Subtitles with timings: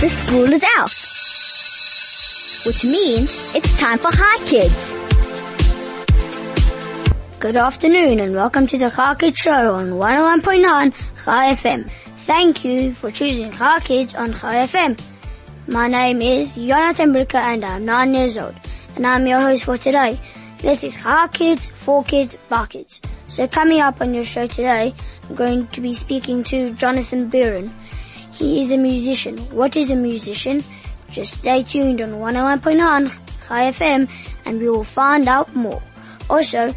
[0.00, 0.90] The school is out.
[2.64, 4.92] Which means it's time for Hi Kids.
[7.40, 11.90] Good afternoon and welcome to the Hi Kids show on 101.9 Chai FM.
[12.26, 15.00] Thank you for choosing Hi Kids on Chai FM.
[15.66, 18.54] My name is Jonathan Bricker and I'm 9 years old
[18.94, 20.16] and I'm your host for today.
[20.58, 23.02] This is Hi Kids, for Kids, by Kids.
[23.26, 24.94] So coming up on your show today,
[25.28, 27.72] I'm going to be speaking to Jonathan Birin.
[28.38, 29.36] He is a musician.
[29.50, 30.62] What is a musician?
[31.10, 33.10] Just stay tuned on 101.9
[33.48, 34.08] Chai FM
[34.44, 35.82] and we will find out more.
[36.30, 36.72] Also,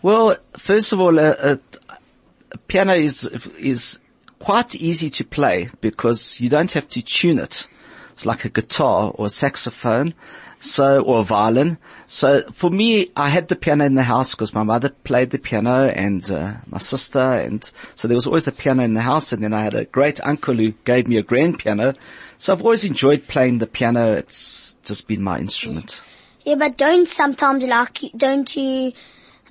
[0.00, 1.56] Well, first of all, uh, uh,
[2.68, 3.26] piano is,
[3.58, 4.00] is
[4.38, 7.68] quite easy to play because you don't have to tune it.
[8.14, 10.14] It's like a guitar or a saxophone.
[10.60, 11.76] So, or a violin.
[12.06, 15.38] So for me, I had the piano in the house because my mother played the
[15.38, 19.34] piano and uh, my sister and so there was always a piano in the house
[19.34, 21.92] and then I had a great uncle who gave me a grand piano.
[22.38, 24.12] So I've always enjoyed playing the piano.
[24.12, 26.02] It's just been my instrument.
[26.44, 28.92] Yeah, but don't sometimes like, don't you,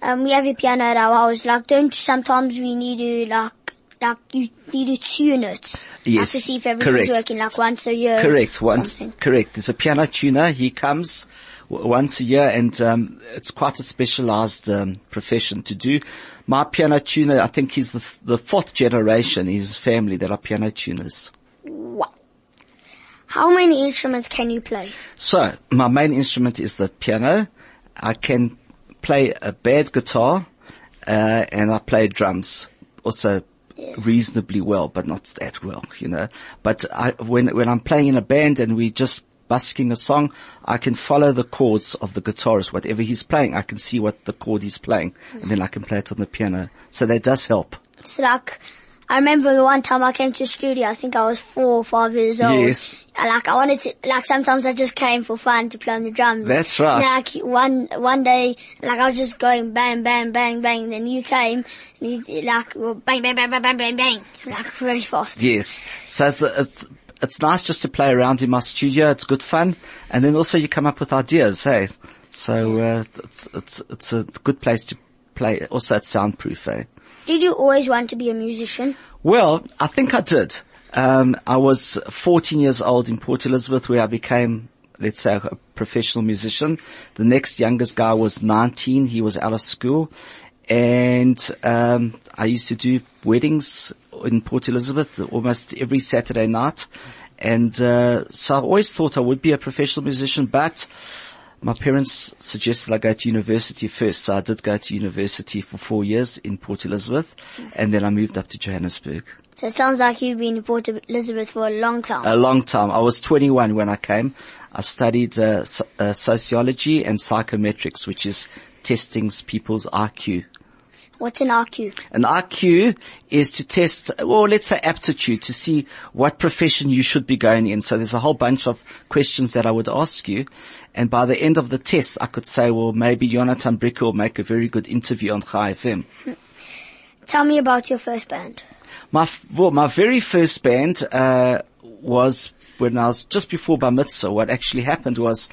[0.01, 3.29] um, we have a piano at our house, like don't you sometimes we need to
[3.31, 3.62] like,
[4.03, 5.85] like you need to tune it.
[6.03, 7.09] Yes, Like to see if everything's correct.
[7.09, 8.21] working like once a year.
[8.21, 8.61] Correct.
[8.61, 9.11] Once, something.
[9.19, 9.53] correct.
[9.55, 10.51] There's a piano tuner.
[10.51, 11.27] He comes
[11.69, 15.99] once a year and, um, it's quite a specialized, um, profession to do.
[16.45, 20.37] My piano tuner, I think he's the, the fourth generation in his family that are
[20.37, 21.31] piano tuners.
[21.63, 22.13] Wow.
[23.27, 24.91] How many instruments can you play?
[25.15, 27.47] So, my main instrument is the piano.
[27.95, 28.57] I can
[29.01, 30.45] play a bad guitar,
[31.07, 32.67] uh, and I play drums.
[33.03, 33.43] Also,
[33.97, 36.27] reasonably well, but not that well, you know.
[36.61, 40.33] But I, when, when I'm playing in a band and we just busking a song,
[40.65, 43.55] I can follow the chords of the guitarist, whatever he's playing.
[43.55, 46.17] I can see what the chord he's playing, and then I can play it on
[46.17, 46.69] the piano.
[46.91, 47.75] So that does help.
[47.99, 48.59] It's like,
[49.09, 51.77] I remember the one time I came to the studio, I think I was four
[51.77, 52.61] or five years old.
[52.61, 52.95] Yes.
[53.17, 56.11] Like I wanted to, like sometimes I just came for fun to play on the
[56.11, 56.47] drums.
[56.47, 57.03] That's right.
[57.03, 61.05] And like one, one day, like I was just going bang, bang, bang, bang, then
[61.05, 61.63] you came,
[61.99, 65.41] and you like, well, bang, bang, bang, bang, bang, bang, bang, like very fast.
[65.41, 65.79] Yes.
[66.05, 66.85] So it's, it's,
[67.21, 69.11] it's nice just to play around in my studio.
[69.11, 69.75] It's good fun.
[70.09, 71.89] And then also you come up with ideas, hey?
[72.31, 74.97] So, uh, it's, it's, it's a good place to
[75.35, 75.65] play.
[75.67, 76.83] Also it's soundproof, eh?
[77.25, 78.95] Did you always want to be a musician?
[79.21, 80.59] Well, I think I did.
[80.93, 84.69] Um, I was 14 years old in Port Elizabeth where I became,
[84.99, 86.77] let's say, a professional musician.
[87.15, 89.07] The next youngest guy was 19.
[89.07, 90.11] He was out of school.
[90.69, 93.91] And, um, I used to do weddings
[94.23, 96.87] in Port Elizabeth almost every Saturday night.
[97.39, 100.87] And, uh, so I always thought I would be a professional musician, but
[101.63, 104.23] my parents suggested I go to university first.
[104.23, 107.35] So I did go to university for four years in Port Elizabeth
[107.75, 109.23] and then I moved up to Johannesburg.
[109.55, 112.25] So it sounds like you've been in Port Elizabeth for a long time.
[112.25, 112.91] A long time.
[112.91, 114.35] I was 21 when I came.
[114.73, 118.47] I studied uh, so- uh, sociology and psychometrics, which is
[118.81, 120.45] testing people's IQ.
[121.23, 121.97] What's an IQ?
[122.11, 122.97] An IQ
[123.29, 127.67] is to test, well, let's say aptitude to see what profession you should be going
[127.67, 127.81] in.
[127.81, 130.45] So there's a whole bunch of questions that I would ask you.
[130.93, 134.11] And by the end of the test, I could say, well, maybe Jonathan Bricker will
[134.11, 136.03] make a very good interview on Chai FM.
[137.25, 138.63] Tell me about your first band.
[139.13, 139.25] My,
[139.55, 144.29] well, my very first band, uh, was when I was just before Bar Mitzvah.
[144.29, 145.47] What actually happened was,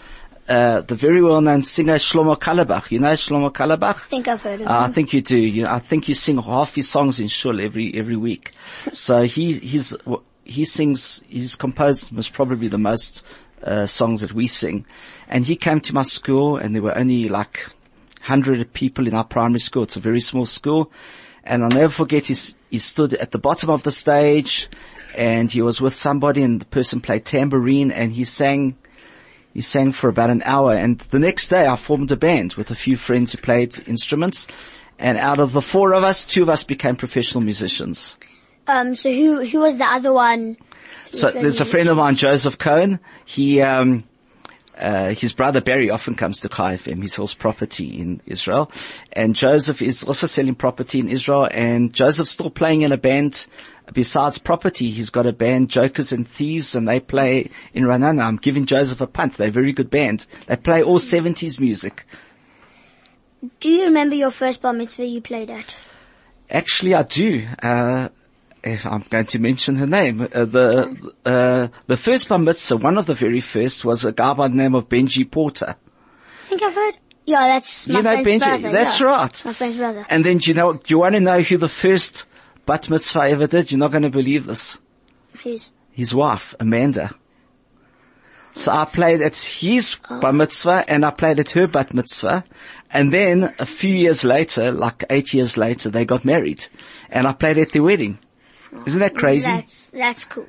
[0.50, 2.90] uh, the very well-known singer Shlomo Carlebach.
[2.90, 3.94] You know Shlomo Carlebach?
[3.94, 5.38] I think I've heard of Uh, I think you do.
[5.38, 8.52] You I think you sing half his songs in shul every every week.
[8.90, 9.96] So he he's
[10.44, 11.22] he sings.
[11.28, 13.24] He's composed most probably the most
[13.62, 14.84] uh, songs that we sing.
[15.28, 17.66] And he came to my school, and there were only like
[18.22, 19.84] hundred people in our primary school.
[19.84, 20.90] It's a very small school,
[21.44, 22.26] and I'll never forget.
[22.26, 22.34] He
[22.70, 24.68] he stood at the bottom of the stage,
[25.16, 28.76] and he was with somebody, and the person played tambourine, and he sang.
[29.52, 32.70] He sang for about an hour and the next day I formed a band with
[32.70, 34.46] a few friends who played instruments
[35.00, 38.18] and out of the four of us, two of us became professional musicians.
[38.66, 40.56] Um, so who, who was the other one?
[41.10, 43.00] So there's a friend of mine, Joseph Cohen.
[43.24, 44.04] He, um,
[44.78, 47.02] uh, his brother Barry often comes to Chai FM.
[47.02, 48.70] He sells property in Israel.
[49.12, 51.48] And Joseph is also selling property in Israel.
[51.50, 53.46] And Joseph's still playing in a band.
[53.92, 58.22] Besides property, he's got a band, Jokers and Thieves, and they play in Ra'anana.
[58.22, 59.34] I'm giving Joseph a punt.
[59.34, 60.26] They're a very good band.
[60.46, 62.06] They play all 70s music.
[63.58, 65.76] Do you remember your first bar mitzvah you played at?
[66.50, 67.46] Actually, I do.
[67.62, 68.08] Uh,
[68.62, 70.20] if I'm going to mention her name.
[70.20, 74.34] Uh, the uh, the first bar mitzvah, one of the very first, was a guy
[74.34, 75.76] by the name of Benji Porter.
[75.76, 76.94] I think I've heard.
[77.26, 78.40] Yeah, that's my you know Benji?
[78.40, 78.70] brother.
[78.70, 79.06] That's yeah.
[79.06, 79.44] right.
[79.44, 80.06] My friend's brother.
[80.10, 80.72] And then do you know?
[80.74, 82.26] Do you want to know who the first
[82.66, 83.70] bat mitzvah ever did?
[83.70, 84.78] You're not going to believe this.
[85.42, 85.70] Who's?
[85.92, 87.14] His wife, Amanda.
[88.54, 90.20] So I played at his oh.
[90.20, 92.44] bar mitzvah and I played at her bat mitzvah.
[92.90, 96.66] And then a few years later, like eight years later, they got married.
[97.08, 98.18] And I played at their wedding.
[98.86, 99.50] Isn't that crazy?
[99.50, 100.46] That's that's cool.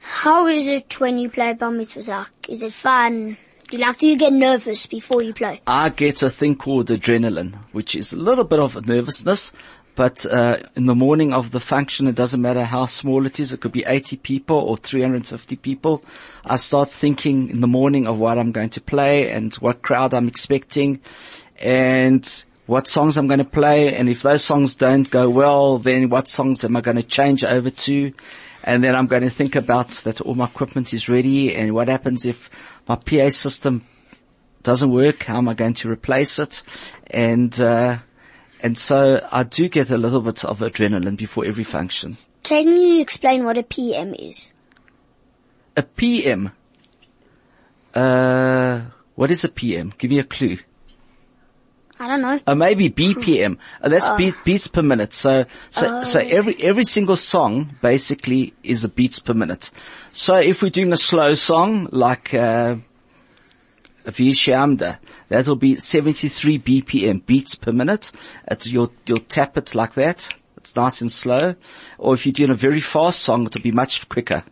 [0.00, 2.08] How is it when you play bar mitzvahs?
[2.08, 3.36] Like, is it fun?
[3.68, 3.98] Do you like?
[3.98, 5.60] Do you get nervous before you play?
[5.66, 9.52] I get a thing called adrenaline, which is a little bit of nervousness.
[10.00, 13.52] But uh, in the morning of the function, it doesn't matter how small it is.
[13.52, 16.02] It could be 80 people or 350 people.
[16.42, 20.14] I start thinking in the morning of what I'm going to play and what crowd
[20.14, 21.02] I'm expecting
[21.58, 23.94] and what songs I'm going to play.
[23.94, 27.44] And if those songs don't go well, then what songs am I going to change
[27.44, 28.14] over to?
[28.64, 31.88] And then I'm going to think about that all my equipment is ready and what
[31.88, 32.48] happens if
[32.88, 33.84] my PA system
[34.62, 36.62] doesn't work, how am I going to replace it?
[37.08, 37.98] And, uh,
[38.62, 42.16] and so I do get a little bit of adrenaline before every function.
[42.42, 44.54] Can you explain what a PM is?
[45.76, 46.52] A PM,
[47.94, 48.80] uh,
[49.14, 49.92] what is a PM?
[49.98, 50.58] Give me a clue.
[51.98, 52.40] I don't know.
[52.46, 53.58] Uh, maybe BPM.
[53.82, 55.12] Uh, that's beat, beats per minute.
[55.12, 59.70] So, so, so every, every single song basically is a beats per minute.
[60.10, 62.76] So if we're doing a slow song, like, uh,
[64.06, 64.98] Vishamda,
[65.28, 68.10] that'll be 73 BPM, beats per minute.
[68.48, 70.28] It's, you'll, you'll tap it like that.
[70.56, 71.54] It's nice and slow.
[71.98, 74.44] Or if you're doing a very fast song, it'll be much quicker.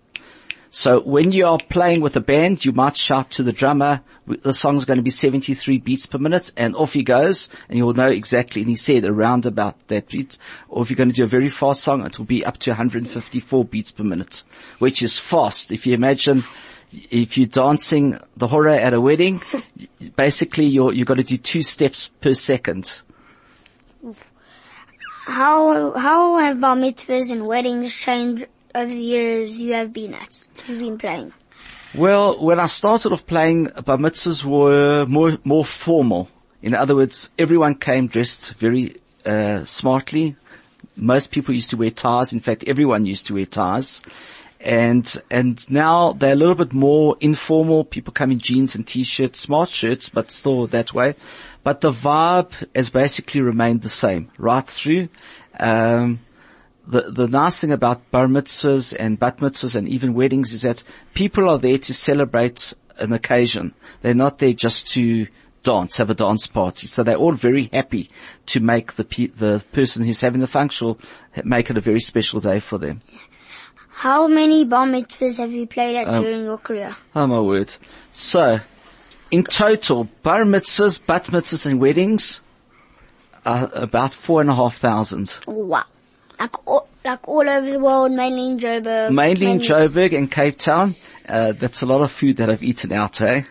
[0.70, 4.52] So when you are playing with a band, you might shout to the drummer, the
[4.52, 8.10] song's going to be 73 beats per minute, and off he goes, and you'll know
[8.10, 10.36] exactly, and he said around about that beat.
[10.68, 12.70] Or if you're going to do a very fast song, it will be up to
[12.70, 14.44] 154 beats per minute,
[14.78, 15.72] which is fast.
[15.72, 16.44] If you imagine,
[16.92, 19.42] if you're dancing the hora at a wedding,
[20.16, 23.02] basically you're, you've got to do two steps per second.
[25.26, 30.46] How how have bar mitzvahs and weddings changed over the years you have been at?
[30.66, 31.34] You've been playing.
[31.94, 36.30] Well, when I started off playing, bar mitzvahs were more, more formal.
[36.62, 40.36] In other words, everyone came dressed very, uh, smartly.
[40.96, 42.32] Most people used to wear ties.
[42.32, 44.02] In fact, everyone used to wear ties.
[44.60, 47.84] And, and now they're a little bit more informal.
[47.84, 51.14] People come in jeans and t-shirts, smart shirts, but still that way.
[51.62, 55.08] But the vibe has basically remained the same right through.
[55.60, 56.20] Um,
[56.86, 60.82] the, the nice thing about bar mitzvahs and bat mitzvahs and even weddings is that
[61.14, 63.74] people are there to celebrate an occasion.
[64.00, 65.26] They're not there just to
[65.62, 66.86] dance, have a dance party.
[66.86, 68.10] So they're all very happy
[68.46, 70.96] to make the pe- the person who's having the function
[71.44, 73.02] make it a very special day for them.
[73.98, 76.94] How many bar mitzvahs have you played at Um, during your career?
[77.16, 77.74] Oh my word.
[78.12, 78.60] So,
[79.32, 82.40] in total, bar mitzvahs, bat mitzvahs and weddings
[83.44, 85.40] are about four and a half thousand.
[85.48, 85.82] Wow.
[86.38, 89.10] Like all, like all over the world, mainly in Joburg.
[89.10, 90.94] Mainly in Joburg and Cape Town.
[91.28, 93.42] Uh, that's a lot of food that I've eaten out, eh?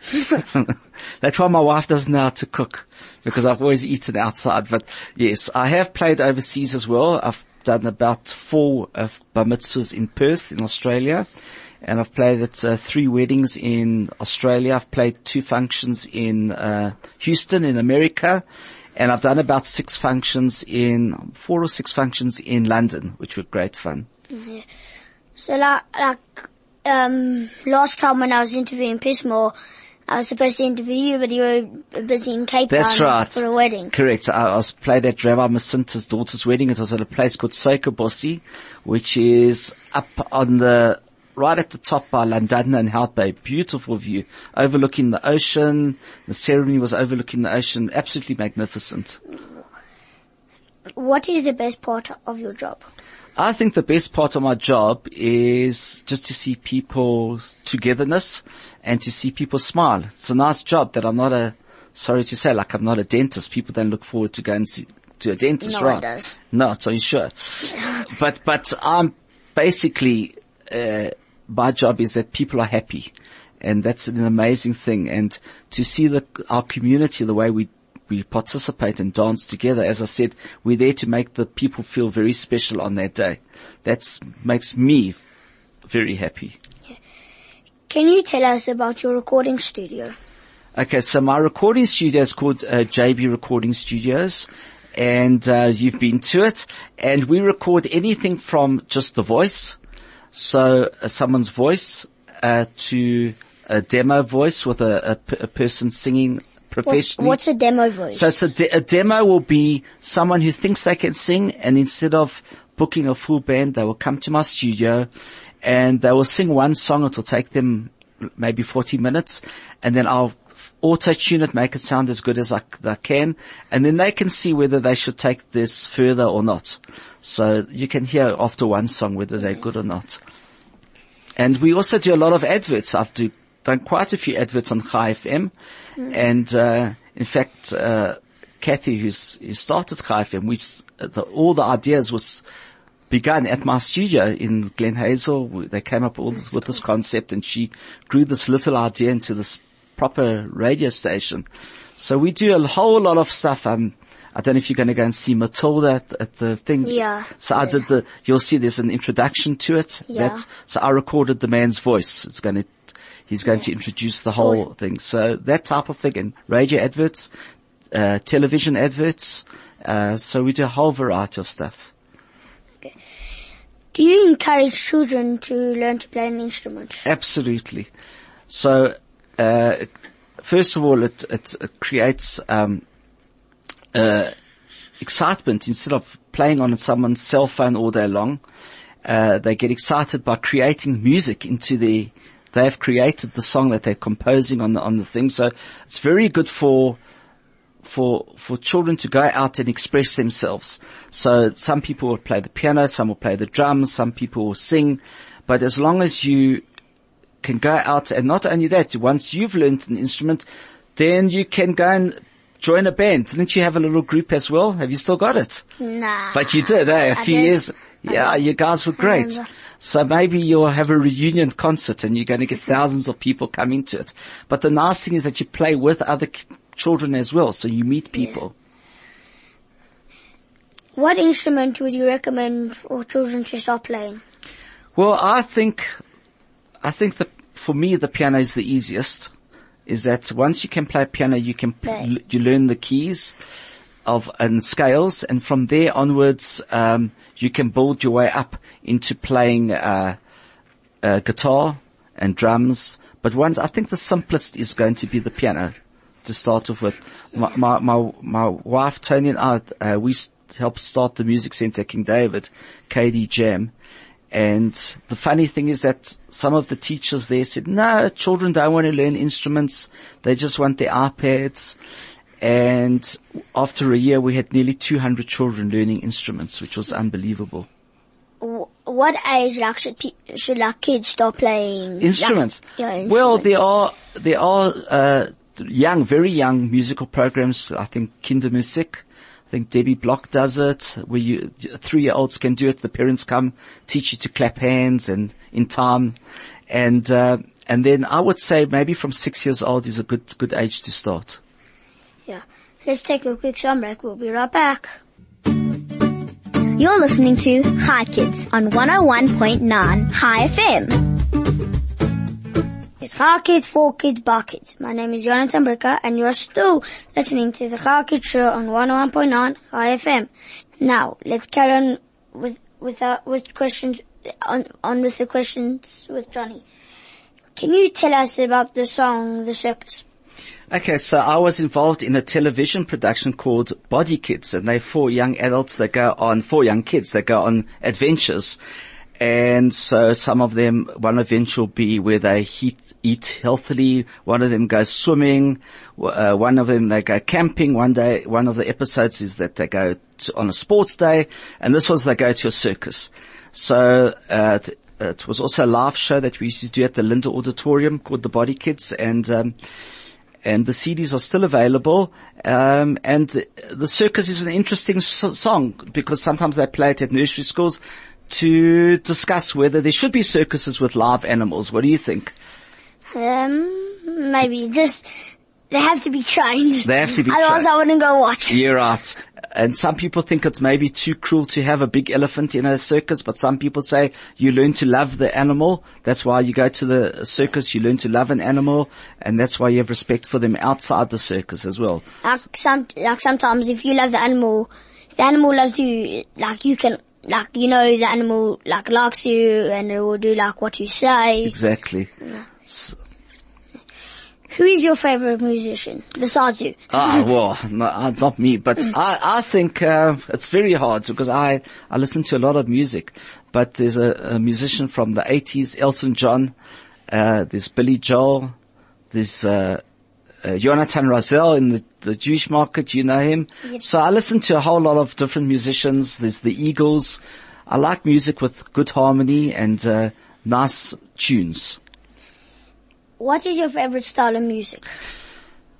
[1.19, 2.87] that's why my wife doesn't know how to cook
[3.25, 4.69] because I've always eaten outside.
[4.69, 4.85] But
[5.17, 7.19] yes, I have played overseas as well.
[7.21, 11.27] I've done about four uh, bar mitzvahs in Perth in Australia.
[11.81, 14.75] And I've played at uh, three weddings in Australia.
[14.75, 18.43] I've played two functions in uh, Houston in America.
[18.95, 23.43] And I've done about six functions in, four or six functions in London, which were
[23.43, 24.07] great fun.
[25.35, 26.49] So like, like,
[26.85, 29.53] um, last time when I was interviewing Pismore,
[30.09, 33.33] I was supposed to interview you, but you were busy in Cape That's Town right.
[33.33, 33.91] for a wedding.
[33.91, 34.29] Correct.
[34.29, 36.69] I, I was played at Rabbi Masinta's daughter's wedding.
[36.69, 38.39] It was at a place called Sokobossi,
[38.85, 41.01] which is up on the,
[41.35, 43.31] right at the top by London and Hout Bay.
[43.31, 44.23] Beautiful view.
[44.55, 45.99] Overlooking the ocean.
[46.25, 47.89] The ceremony was overlooking the ocean.
[47.93, 49.19] Absolutely magnificent.
[50.93, 52.81] What is the best part of your job?
[53.39, 58.41] I think the best part of my job is just to see people's togetherness
[58.83, 60.03] and to see people smile.
[60.05, 61.55] It's a nice job that I'm not a,
[61.93, 63.51] sorry to say, like I'm not a dentist.
[63.51, 64.87] People don't look forward to going see,
[65.19, 66.01] to a dentist, No right?
[66.01, 66.35] does.
[66.51, 67.29] Not, are you sure?
[68.19, 69.13] but, but I'm
[69.53, 70.35] basically,
[70.71, 71.11] uh,
[71.47, 73.13] my job is that people are happy.
[73.61, 75.09] And that's an amazing thing.
[75.09, 75.37] And
[75.71, 77.69] to see the, our community, the way we,
[78.09, 82.09] we participate and dance together, as I said, we're there to make the people feel
[82.09, 83.39] very special on that day.
[83.83, 85.15] That makes me
[85.87, 86.57] very happy.
[87.89, 90.13] Can you tell us about your recording studio?
[90.77, 94.45] Okay, so my recording studio is called uh, JB Recording Studios,
[94.95, 96.67] and uh, you've been to it.
[96.99, 99.77] And we record anything from just the voice,
[100.31, 102.05] so uh, someone's voice,
[102.43, 103.33] uh, to
[103.65, 106.43] a demo voice with a, a p- a person singing
[106.83, 107.27] professionally.
[107.27, 108.19] what's a demo voice?
[108.19, 111.77] So it's a, de- a demo will be someone who thinks they can sing and
[111.77, 112.41] instead of
[112.75, 115.07] booking a full band, they will come to my studio
[115.61, 117.03] and they will sing one song.
[117.05, 117.89] It will take them
[118.37, 119.41] maybe 40 minutes
[119.83, 120.33] and then I'll
[120.81, 123.35] auto tune it, make it sound as good as I, I can.
[123.71, 126.79] And then they can see whether they should take this further or not.
[127.21, 130.19] So you can hear after one song whether they're good or not.
[131.35, 132.95] And we also do a lot of adverts.
[132.95, 133.31] I've do,
[133.67, 135.51] done quite a few adverts on Chai FM.
[136.13, 138.15] And, uh, in fact, uh,
[138.61, 140.55] Kathy, who's, who started Chai FM, we,
[141.05, 142.43] the, all the ideas was
[143.09, 145.47] begun at my studio in Glen Hazel.
[145.47, 147.69] They came up all this, with this concept and she
[148.07, 149.59] grew this little idea into this
[149.97, 151.45] proper radio station.
[151.97, 153.67] So we do a whole lot of stuff.
[153.67, 153.95] Um,
[154.33, 156.87] I don't know if you're going to go and see Matilda at, at the thing.
[156.87, 157.25] Yeah.
[157.37, 160.03] So I did the, you'll see there's an introduction to it.
[160.07, 160.29] Yeah.
[160.29, 162.23] That, so I recorded the man's voice.
[162.23, 162.65] It's going to,
[163.27, 164.99] he's going to introduce the whole thing.
[164.99, 167.29] So that type of thing and radio adverts,
[167.93, 169.45] uh, television adverts.
[169.85, 171.93] Uh, so we do a whole variety of stuff.
[172.77, 172.95] Okay.
[173.93, 177.01] Do you encourage children to learn to play an instrument?
[177.05, 177.87] Absolutely.
[178.47, 178.95] So,
[179.37, 179.75] uh,
[180.41, 182.85] first of all, it, it, it creates, um,
[183.93, 184.31] uh,
[185.01, 188.39] excitement instead of playing on someone's cell phone all day long.
[189.05, 192.09] Uh, they get excited by creating music into the,
[192.53, 195.29] they've created the song that they're composing on the, on the thing.
[195.29, 195.51] So
[195.85, 196.97] it's very good for,
[197.83, 200.79] for, for children to go out and express themselves.
[201.11, 204.53] So some people will play the piano, some will play the drums, some people will
[204.53, 205.01] sing,
[205.45, 206.61] but as long as you
[207.41, 210.45] can go out and not only that, once you've learned an instrument,
[210.95, 212.19] then you can go and
[212.59, 213.27] join a band.
[213.27, 214.73] Didn't you have a little group as well?
[214.73, 215.63] Have you still got it?
[215.79, 216.33] Nah.
[216.33, 217.07] But you did, eh?
[217.07, 217.45] A I few did.
[217.45, 217.71] years.
[218.11, 219.39] Yeah, you guys were great.
[219.79, 223.47] So maybe you'll have a reunion concert and you're going to get thousands of people
[223.47, 224.13] coming to it.
[224.47, 226.27] But the nice thing is that you play with other
[226.75, 228.55] children as well, so you meet people.
[230.95, 234.21] What instrument would you recommend for children to start playing?
[234.95, 235.87] Well, I think,
[236.81, 239.29] I think that for me the piano is the easiest.
[239.85, 242.17] Is that once you can play piano, you can Play.
[242.29, 243.35] you learn the keys
[244.07, 249.13] of and scales, and from there onwards, um, you can build your way up into
[249.13, 250.15] playing uh,
[251.03, 251.77] uh, guitar
[252.15, 252.99] and drums.
[253.21, 255.73] But once, I think the simplest is going to be the piano
[256.23, 256.99] to start off with.
[257.33, 260.15] My my my, my wife Tony and I, uh, we
[260.57, 262.49] helped start the music center King David,
[262.89, 263.73] KD Jam.
[264.29, 264.73] And
[265.07, 268.83] the funny thing is that some of the teachers there said, no, children don't want
[268.85, 269.89] to learn instruments.
[270.23, 271.77] They just want their iPads.
[272.41, 273.17] And
[273.55, 277.67] after a year, we had nearly 200 children learning instruments, which was unbelievable.
[278.39, 282.61] What age like should pe- should like kids start playing Instruments.
[282.77, 285.27] Like, yeah, Well, there are, there are, uh,
[285.57, 287.71] young, very young musical programs.
[287.71, 288.97] I think Kindermusik
[289.47, 292.81] I think Debbie Block does it, where you, three-year-olds can do it.
[292.81, 293.53] The parents come,
[293.85, 296.15] teach you to clap hands and in time.
[296.67, 300.37] And, uh, and then I would say maybe from six years old is a good,
[300.37, 301.39] good age to start.
[302.27, 302.41] Yeah.
[302.85, 304.03] Let's take a quick song break.
[304.03, 304.89] We'll be right back.
[305.45, 310.91] You're listening to Hi Kids on 101.9 Chai FM.
[312.99, 314.77] It's Hi Kids, for Kids, by Kids.
[314.77, 316.83] My name is Jonathan Bricker and you're still
[317.15, 320.27] listening to the Hi Kids show on 101.9 Chai FM.
[320.81, 321.97] Now, let's carry on
[322.33, 324.01] with, with, uh, with questions,
[324.41, 326.65] on, on with the questions with Johnny.
[327.55, 330.03] Can you tell us about the song The Circus?
[330.69, 335.09] Okay, so I was involved in a television production called Body Kids, and they're four
[335.09, 338.57] young adults that go on, four young kids that go on adventures.
[339.17, 344.07] And so some of them, one adventure will be where they eat, eat healthily.
[344.25, 345.61] One of them goes swimming.
[345.97, 347.73] Uh, one of them they go camping.
[347.73, 351.27] One day, one of the episodes is that they go to, on a sports day,
[351.61, 353.09] and this was they go to a circus.
[353.53, 356.95] So uh, it, it was also a live show that we used to do at
[356.95, 359.55] the Linder Auditorium called the Body Kids, and um,
[360.47, 362.13] and the CDs are still available.
[362.45, 367.01] Um, and the, the, circus is an interesting so- song because sometimes they play it
[367.01, 367.81] at nursery schools
[368.29, 371.73] to discuss whether there should be circuses with live animals.
[371.73, 372.31] What do you think?
[373.13, 375.05] Um, maybe just
[375.69, 376.75] they have to be trained.
[376.75, 377.67] They have to be Otherwise, trained.
[377.67, 378.49] I wouldn't go watch.
[378.49, 379.15] You're right.
[379.57, 382.77] And some people think it's maybe too cruel to have a big elephant in a
[382.77, 385.83] circus, but some people say you learn to love the animal.
[386.03, 388.87] That's why you go to the circus, you learn to love an animal,
[389.19, 392.03] and that's why you have respect for them outside the circus as well.
[392.23, 394.69] Like some, like sometimes if you love the animal,
[395.15, 396.23] the animal loves you.
[396.35, 400.35] Like you can, like you know, the animal like likes you, and it will do
[400.35, 401.45] like what you say.
[401.45, 402.09] Exactly.
[402.63, 402.95] So,
[404.49, 406.75] Who is your favorite musician besides you?
[406.91, 411.29] Ah, well, no, uh, not me, but I, I think, uh, it's very hard because
[411.29, 411.61] I,
[411.91, 413.13] I listen to a lot of music,
[413.51, 416.55] but there's a, a musician from the 80s, Elton John,
[417.11, 418.53] uh, there's Billy Joel,
[419.11, 419.81] there's, uh,
[420.43, 423.47] uh, Jonathan Razel in the, the Jewish market, you know him.
[423.69, 423.85] Yes.
[423.85, 426.19] So I listen to a whole lot of different musicians.
[426.19, 427.21] There's the Eagles.
[427.67, 430.11] I like music with good harmony and, uh,
[430.45, 431.81] nice tunes.
[433.17, 434.85] What is your favorite style of music?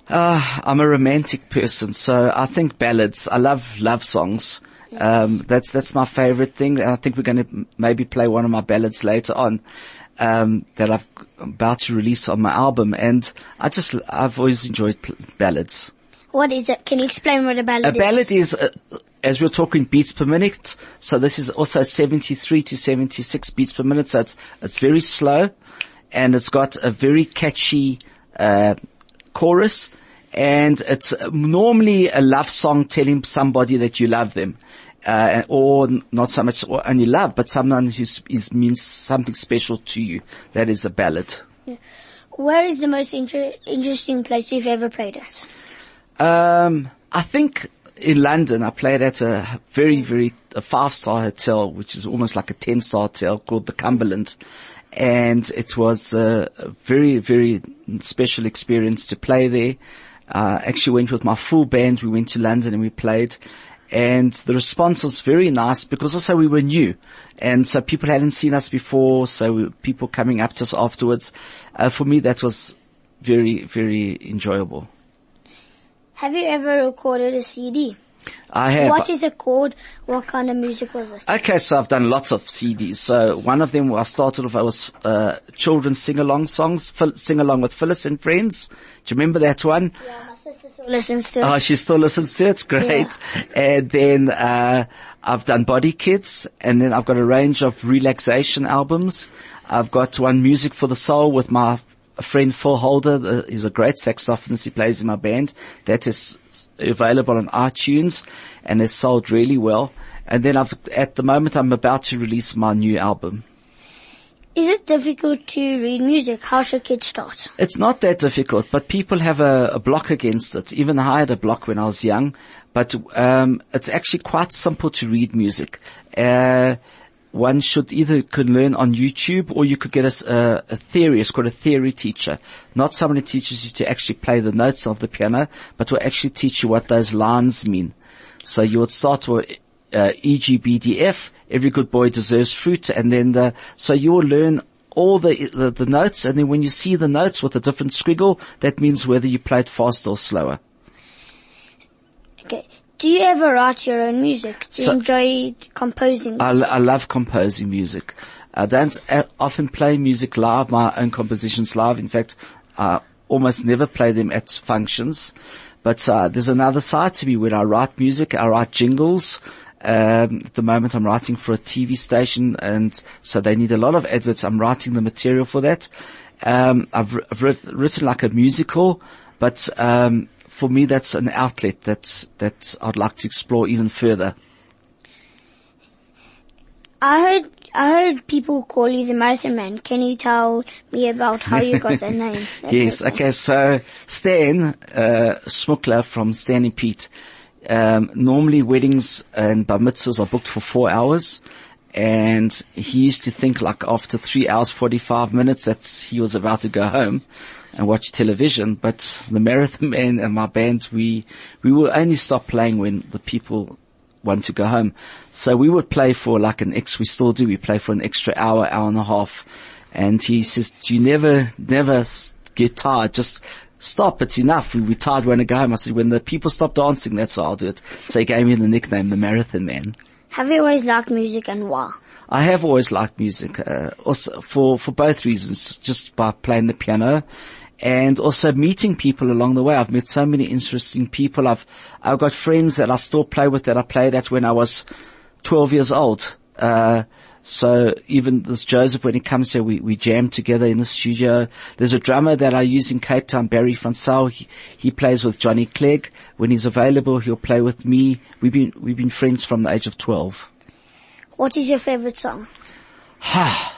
[0.08, 3.28] Uh, I'm a romantic person, so I think ballads.
[3.28, 4.60] I love love songs.
[4.96, 8.44] Um, that's that's my favorite thing, and I think we're going to maybe play one
[8.44, 9.60] of my ballads later on
[10.18, 11.06] um, that I've
[11.38, 12.94] I'm about to release on my album.
[12.94, 15.92] And I just I've always enjoyed pl- ballads.
[16.30, 16.84] What is it?
[16.84, 17.96] Can you explain what a ballad A is?
[17.96, 18.68] A ballad is, uh,
[19.24, 23.82] as we're talking beats per minute, so this is also 73 to 76 beats per
[23.82, 25.48] minute, so it's, it's very slow,
[26.12, 27.98] and it's got a very catchy,
[28.38, 28.74] uh,
[29.32, 29.90] chorus,
[30.32, 34.58] and it's normally a love song telling somebody that you love them.
[35.06, 40.02] Uh, or not so much only love, but someone who is, means something special to
[40.02, 40.20] you.
[40.52, 41.34] That is a ballad.
[42.32, 45.46] Where is the most inter- interesting place you've ever played at?
[46.20, 51.72] Um, I think in London, I played at a very, very, a five star hotel,
[51.72, 54.36] which is almost like a 10 star hotel called the Cumberland.
[54.98, 56.50] And it was a,
[56.82, 57.62] very, very
[58.00, 59.76] special experience to play there.
[60.28, 62.02] Uh, actually went with my full band.
[62.02, 63.38] We went to London and we played
[63.90, 66.94] and the response was very nice because also we were new.
[67.38, 69.26] And so people hadn't seen us before.
[69.26, 71.32] So we, people coming up to us afterwards.
[71.74, 72.76] Uh, for me, that was
[73.22, 74.88] very, very enjoyable.
[76.14, 77.96] Have you ever recorded a CD?
[78.50, 78.90] I have.
[78.90, 79.74] What is it called?
[80.06, 81.24] What kind of music was it?
[81.28, 82.96] Okay, so I've done lots of CDs.
[82.96, 87.72] So one of them I started off, I was, uh, children's sing-along songs, sing-along with
[87.72, 88.68] Phyllis and Friends.
[88.68, 89.92] Do you remember that one?
[90.04, 91.44] Yeah, my sister still listens to it.
[91.44, 92.64] Oh, she still listens to it.
[92.68, 93.18] Great.
[93.54, 94.86] And then, uh,
[95.22, 99.28] I've done Body Kids and then I've got a range of relaxation albums.
[99.68, 101.78] I've got one music for the soul with my
[102.22, 103.44] friend Phil Holder.
[103.48, 104.64] He's a great saxophonist.
[104.64, 105.54] He plays in my band.
[105.86, 106.38] That is
[106.78, 108.24] available on iTunes
[108.64, 109.92] and has sold really well.
[110.26, 113.44] And then I've, at the moment I'm about to release my new album.
[114.54, 116.42] Is it difficult to read music?
[116.42, 117.46] How should kids start?
[117.58, 120.72] It's not that difficult, but people have a, a block against it.
[120.72, 122.34] Even I had a block when I was young,
[122.72, 125.78] but um, it's actually quite simple to read music.
[126.16, 126.74] Uh,
[127.32, 131.20] one should either could learn on YouTube or you could get a, a, theory.
[131.20, 132.38] It's called a theory teacher.
[132.74, 136.02] Not someone who teaches you to actually play the notes of the piano, but will
[136.02, 137.94] actually teach you what those lines mean.
[138.44, 139.50] So you would start with
[139.92, 141.30] uh, EGBDF.
[141.50, 145.70] Every good boy deserves fruit, and then the so you will learn all the, the
[145.70, 149.06] the notes, and then when you see the notes with a different squiggle, that means
[149.06, 150.60] whether you played fast or slower.
[152.44, 152.66] Okay.
[152.98, 154.66] Do you ever write your own music?
[154.70, 156.40] Do you So- enjoy composing?
[156.40, 158.14] I, I love composing music.
[158.54, 159.00] I don't
[159.38, 161.98] often play music live, my own compositions live.
[161.98, 162.34] In fact,
[162.76, 165.32] I almost never play them at functions.
[165.84, 168.34] But uh, there's another side to me where I write music.
[168.34, 169.40] I write jingles.
[169.80, 173.76] Um, at the moment, I'm writing for a TV station, and so they need a
[173.76, 174.42] lot of adverts.
[174.42, 175.88] I'm writing the material for that.
[176.42, 179.00] Um, I've, I've writ- written like a musical,
[179.38, 184.34] but um, for me, that's an outlet that that I'd like to explore even further.
[187.00, 189.78] I heard I heard people call you the Marathon Man.
[189.78, 192.44] Can you tell me about how you got that name?
[192.68, 197.08] Yes, okay, so Stan, uh, Smuckler from Stan and Pete,
[197.70, 201.40] um, normally weddings and bar mitzvahs are booked for four hours.
[201.94, 206.62] And he used to think like after three hours, 45 minutes that he was about
[206.62, 207.22] to go home
[207.78, 208.74] and watch television.
[208.74, 211.24] But the Marathon Man and my band, we,
[211.62, 213.78] we will only stop playing when the people
[214.22, 214.94] want to go home.
[215.30, 218.02] So we would play for like an ex, we still do, we play for an
[218.02, 219.46] extra hour, hour and a half.
[219.92, 222.04] And he says, do you never, never
[222.54, 223.14] get tired?
[223.14, 223.42] Just
[223.78, 224.20] stop.
[224.20, 224.74] It's enough.
[224.74, 225.24] We, we tired.
[225.24, 225.72] We want to go home.
[225.72, 227.80] I said, when the people stop dancing, that's how I'll do it.
[228.06, 229.96] So he gave me the nickname, the Marathon Man.
[230.30, 231.90] Have you always liked music and why?
[232.28, 236.74] I have always liked music, uh, also for, for both reasons, just by playing the
[236.74, 237.24] piano
[237.80, 239.76] and also meeting people along the way.
[239.76, 241.46] I've met so many interesting people.
[241.46, 241.64] I've,
[242.02, 244.84] I've got friends that I still play with that I played at when I was
[245.44, 246.36] 12 years old.
[246.58, 247.04] Uh,
[247.42, 251.46] so even this Joseph, when he comes here, we, we jam together in the studio.
[251.76, 254.30] There's a drummer that I use in Cape Town, Barry Fransau.
[254.30, 256.10] He, he plays with Johnny Clegg.
[256.36, 258.20] When he's available, he'll play with me.
[258.40, 260.48] We've been, we've been friends from the age of 12.
[261.36, 262.48] What is your favorite song?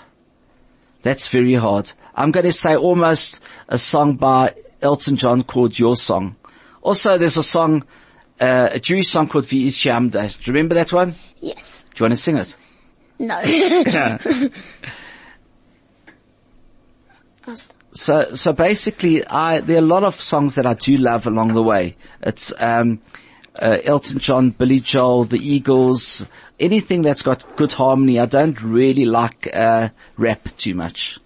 [1.03, 1.93] That's very hard.
[2.15, 6.37] I'm going to say almost a song by Elton John called Your Song.
[6.83, 7.85] Also, there's a song,
[8.41, 11.15] uh, a Jewish song called Vi Ish Do you remember that one?
[11.41, 11.85] Yes.
[11.95, 12.57] Do you want to sing it?
[13.19, 14.51] No.
[17.93, 21.55] So, so basically, I, there are a lot of songs that I do love along
[21.55, 21.97] the way.
[22.23, 23.01] It's, um,
[23.57, 26.25] uh, Elton John, Billy Joel, the Eagles,
[26.61, 28.21] anything that's got good harmony.
[28.21, 31.19] I don't really like, uh, rap too much.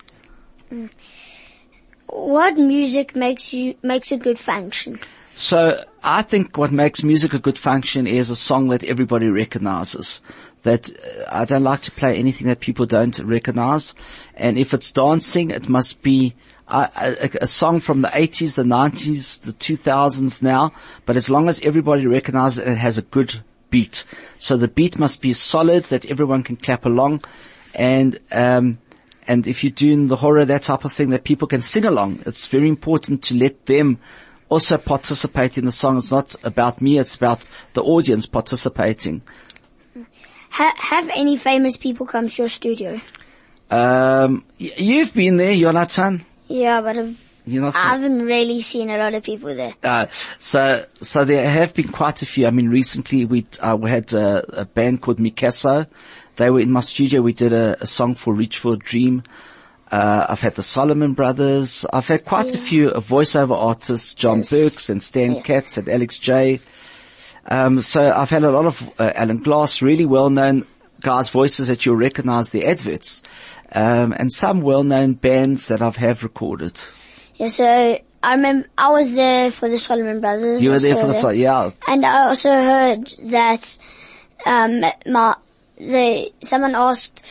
[2.06, 5.00] what music makes you makes a good function?
[5.36, 10.22] So I think what makes music a good function is a song that everybody recognizes.
[10.62, 13.94] That uh, I don't like to play anything that people don't recognize.
[14.34, 16.34] And if it's dancing, it must be
[16.68, 20.72] uh, a, a song from the 80s, the 90s, the 2000s now.
[21.04, 23.42] But as long as everybody recognizes it, it has a good
[23.74, 24.04] beat.
[24.38, 27.24] So the beat must be solid that everyone can clap along.
[27.74, 28.78] And, um,
[29.26, 32.22] and if you're doing the hora, that type of thing that people can sing along,
[32.24, 33.98] it's very important to let them
[34.48, 35.98] also participate in the song.
[35.98, 39.22] It's not about me, it's about the audience participating.
[40.50, 43.00] Ha- have any famous people come to your studio?
[43.70, 46.24] Um, y- you've been there, Jonathan.
[46.46, 49.74] Yeah, but I've, You know, I haven't really seen a lot of people there.
[49.82, 50.06] uh,
[50.38, 52.46] so, so there have been quite a few.
[52.46, 55.86] I mean, recently we, uh, we had a, a band called Mikasa.
[56.36, 57.20] They were in my studio.
[57.20, 59.22] We did a, a song for Reach for a Dream.
[59.92, 61.84] Uh, I've had the Solomon Brothers.
[61.92, 64.50] I've had quite a few uh, voiceover artists, John Yes.
[64.50, 65.42] Burks and Stan Yeah.
[65.42, 66.60] Katz and Alex J.
[67.46, 70.66] Um, so I've had a lot of uh, Alan Glass, really well-known
[71.00, 73.22] guys' voices that you'll recognize the adverts,
[73.72, 76.80] um, and some well-known bands that I've have recorded.
[77.36, 80.62] Yeah, so I remember I was there for the Solomon Brothers.
[80.62, 81.70] You were there for the song, yeah.
[81.88, 83.78] And I also heard that
[84.46, 85.34] um, my
[85.76, 87.22] the someone asked,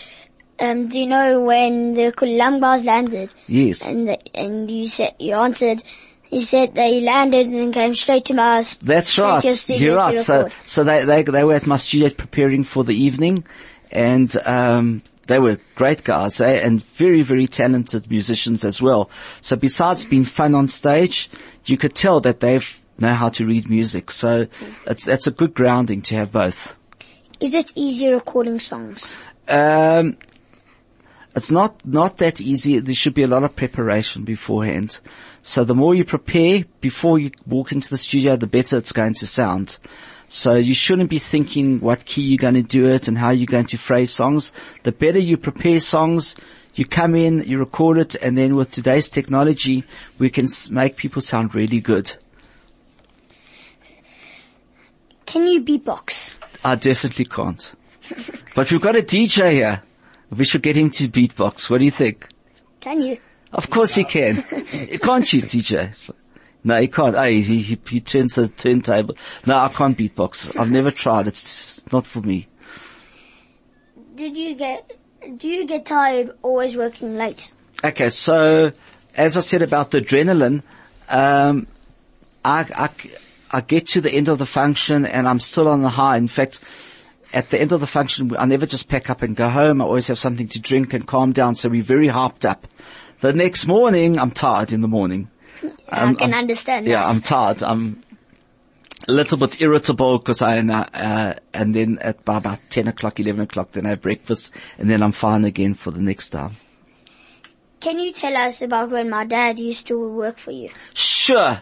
[0.59, 3.83] um, "Do you know when the Kulangbars landed?" Yes.
[3.83, 5.83] And the, and you said you answered.
[6.23, 8.65] He said they landed and then came straight to my.
[8.81, 9.39] That's right.
[9.41, 10.19] to your studio You're right.
[10.19, 13.43] So, so they, they, they were at my studio preparing for the evening
[13.91, 16.59] and, um, they were great guys, eh?
[16.59, 19.09] And very, very talented musicians as well.
[19.41, 21.29] So besides being fun on stage,
[21.65, 22.59] you could tell that they
[22.99, 24.11] know how to read music.
[24.11, 24.47] So
[24.85, 26.77] it's, that's a good grounding to have both.
[27.39, 29.13] Is it easy recording songs?
[29.47, 30.17] Um,
[31.35, 32.79] it's not, not that easy.
[32.79, 34.99] There should be a lot of preparation beforehand.
[35.41, 39.15] So the more you prepare before you walk into the studio, the better it's going
[39.15, 39.79] to sound.
[40.33, 43.45] So you shouldn't be thinking what key you're going to do it and how you're
[43.45, 44.51] going to phrase songs.
[44.81, 46.35] The better you prepare songs,
[46.73, 49.83] you come in, you record it, and then with today's technology,
[50.17, 52.15] we can make people sound really good.
[55.27, 56.33] Can you beatbox?
[56.65, 57.71] I definitely can't.
[58.55, 59.83] but we've got a DJ here.
[60.31, 61.69] We should get him to beatbox.
[61.69, 62.27] What do you think?
[62.79, 63.19] Can you?
[63.51, 64.41] Of course he can.
[64.41, 65.93] Can't you, DJ?
[66.63, 67.15] No, he can't.
[67.15, 69.15] Oh, he, he, he turns the turntable.
[69.45, 70.57] No, I can't beatbox.
[70.57, 71.27] I've never tried.
[71.27, 72.47] It's not for me.
[74.15, 74.97] Did you get,
[75.37, 77.53] do you get tired always working late?
[77.83, 78.71] Okay, so
[79.15, 80.63] as I said about the adrenaline,
[81.09, 81.67] um,
[82.45, 82.89] I, I,
[83.51, 86.17] I get to the end of the function and I'm still on the high.
[86.17, 86.61] In fact,
[87.33, 89.81] at the end of the function, I never just pack up and go home.
[89.81, 91.55] I always have something to drink and calm down.
[91.55, 92.67] So we're very hyped up.
[93.21, 95.29] The next morning, I'm tired in the morning.
[95.93, 97.07] I Um, can I'm- understand Yeah, that.
[97.15, 97.63] I'm tired.
[97.63, 98.03] I'm
[99.07, 103.41] a little bit irritable because I, uh, and then at by about 10 o'clock, 11
[103.41, 106.51] o'clock, then I have breakfast and then I'm fine again for the next time.
[107.79, 110.69] Can you tell us about when my dad used to work for you?
[110.95, 111.61] Sure.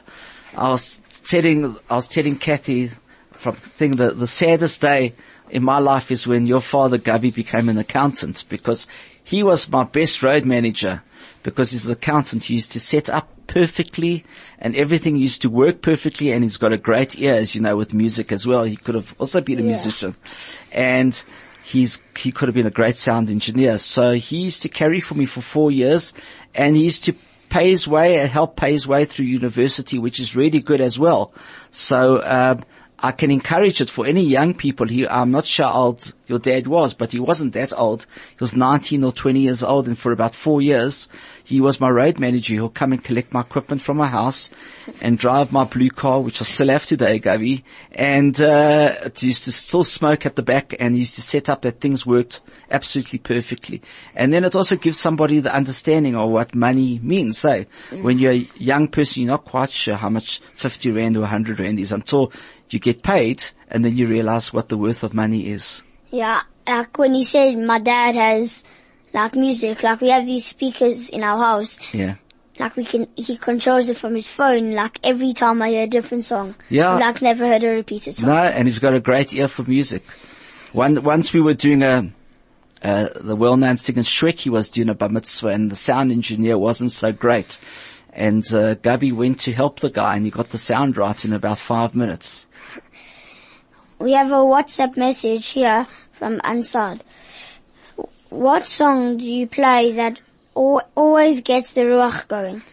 [0.56, 2.92] I was telling, I was telling Kathy
[3.34, 5.16] from thing that the saddest day
[5.50, 8.86] in my life is when your father Gubby became an accountant because
[9.24, 11.02] he was my best road manager
[11.42, 12.44] because he's an accountant.
[12.44, 14.24] He used to set up perfectly
[14.60, 17.76] and everything used to work perfectly and he's got a great ear as you know
[17.76, 18.64] with music as well.
[18.64, 19.68] He could have also been a Yeah.
[19.68, 20.16] musician
[20.72, 21.22] and
[21.64, 23.78] he's, he could have been a great sound engineer.
[23.78, 26.14] So he used to carry for me for four years
[26.56, 27.14] and he used to
[27.50, 30.98] pay his way and help pay his way through university, which is really good as
[30.98, 31.34] well.
[31.72, 32.64] So, um,
[33.04, 34.88] I can encourage it for any young people.
[35.10, 38.06] I'm not sure how old your dad was, but he wasn't that old.
[38.30, 41.10] He was 19 or 20 years old and for about four years,
[41.44, 42.54] he was my road manager.
[42.54, 44.52] He'll come and collect my equipment from my house
[45.02, 47.64] and drive my blue car, which I still have today, Gavi.
[47.92, 51.64] And, uh, it used to still smoke at the back and used to set up
[51.64, 53.82] that things worked absolutely perfectly.
[54.16, 57.40] And then it also gives somebody the understanding of what money means.
[57.40, 57.66] So
[58.02, 61.60] when you're a young person, you're not quite sure how much 50 rand or 100
[61.60, 62.32] rand is until
[62.74, 65.84] you get paid and then you realize what the worth of money is.
[66.12, 68.64] Yeah, like when you said my dad has
[69.14, 72.16] like music, like we have these speakers in our house, Yeah.
[72.60, 75.88] like we can, he controls it from his phone, like every time I hear a
[75.88, 76.56] different song.
[76.70, 76.94] Yeah.
[76.94, 78.26] I've, like never heard a repeated song.
[78.28, 80.04] No, and he's got a great ear for music.
[80.74, 82.12] One, once we were doing a,
[82.82, 86.58] uh, the well-known singer Shrek, he was doing a bar mitzvah and the sound engineer
[86.58, 87.60] wasn't so great.
[88.14, 91.34] And, uh, Gubby went to help the guy and he got the sound right in
[91.34, 92.46] about five minutes.
[94.00, 97.02] We have a WhatsApp message here from Ansad.
[98.30, 100.20] What song do you play that
[100.54, 102.64] always gets the ruach going?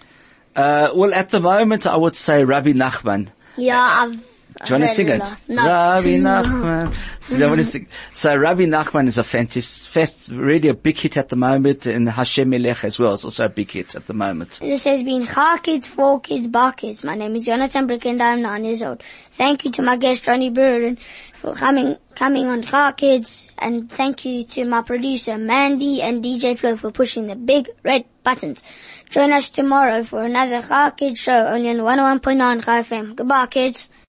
[0.56, 3.28] Uh, well, at the moment, I would say Rabbi Nachman.
[3.56, 4.27] Yeah, I've.
[4.64, 5.22] Do you want to sing it?
[5.48, 5.64] No.
[5.64, 6.94] Rabbi Nachman.
[7.20, 7.86] So, I want sing.
[8.12, 12.08] so Rabbi Nachman is a fantastic, fast, really a big hit at the moment, and
[12.08, 14.58] Hashem Melech as well is also a big hit at the moment.
[14.60, 17.04] This has been Char Kids, Four Kids, Bar Kids.
[17.04, 19.02] My name is Jonathan Brick and I'm nine years old.
[19.02, 20.98] Thank you to my guest Ronnie Birin
[21.34, 26.58] for coming, coming on Char Kids and thank you to my producer Mandy and DJ
[26.58, 28.62] Flo for pushing the big red buttons.
[29.10, 33.14] Join us tomorrow for another Char Kids show only on 101.9 Chai FM.
[33.14, 33.90] Goodbye kids.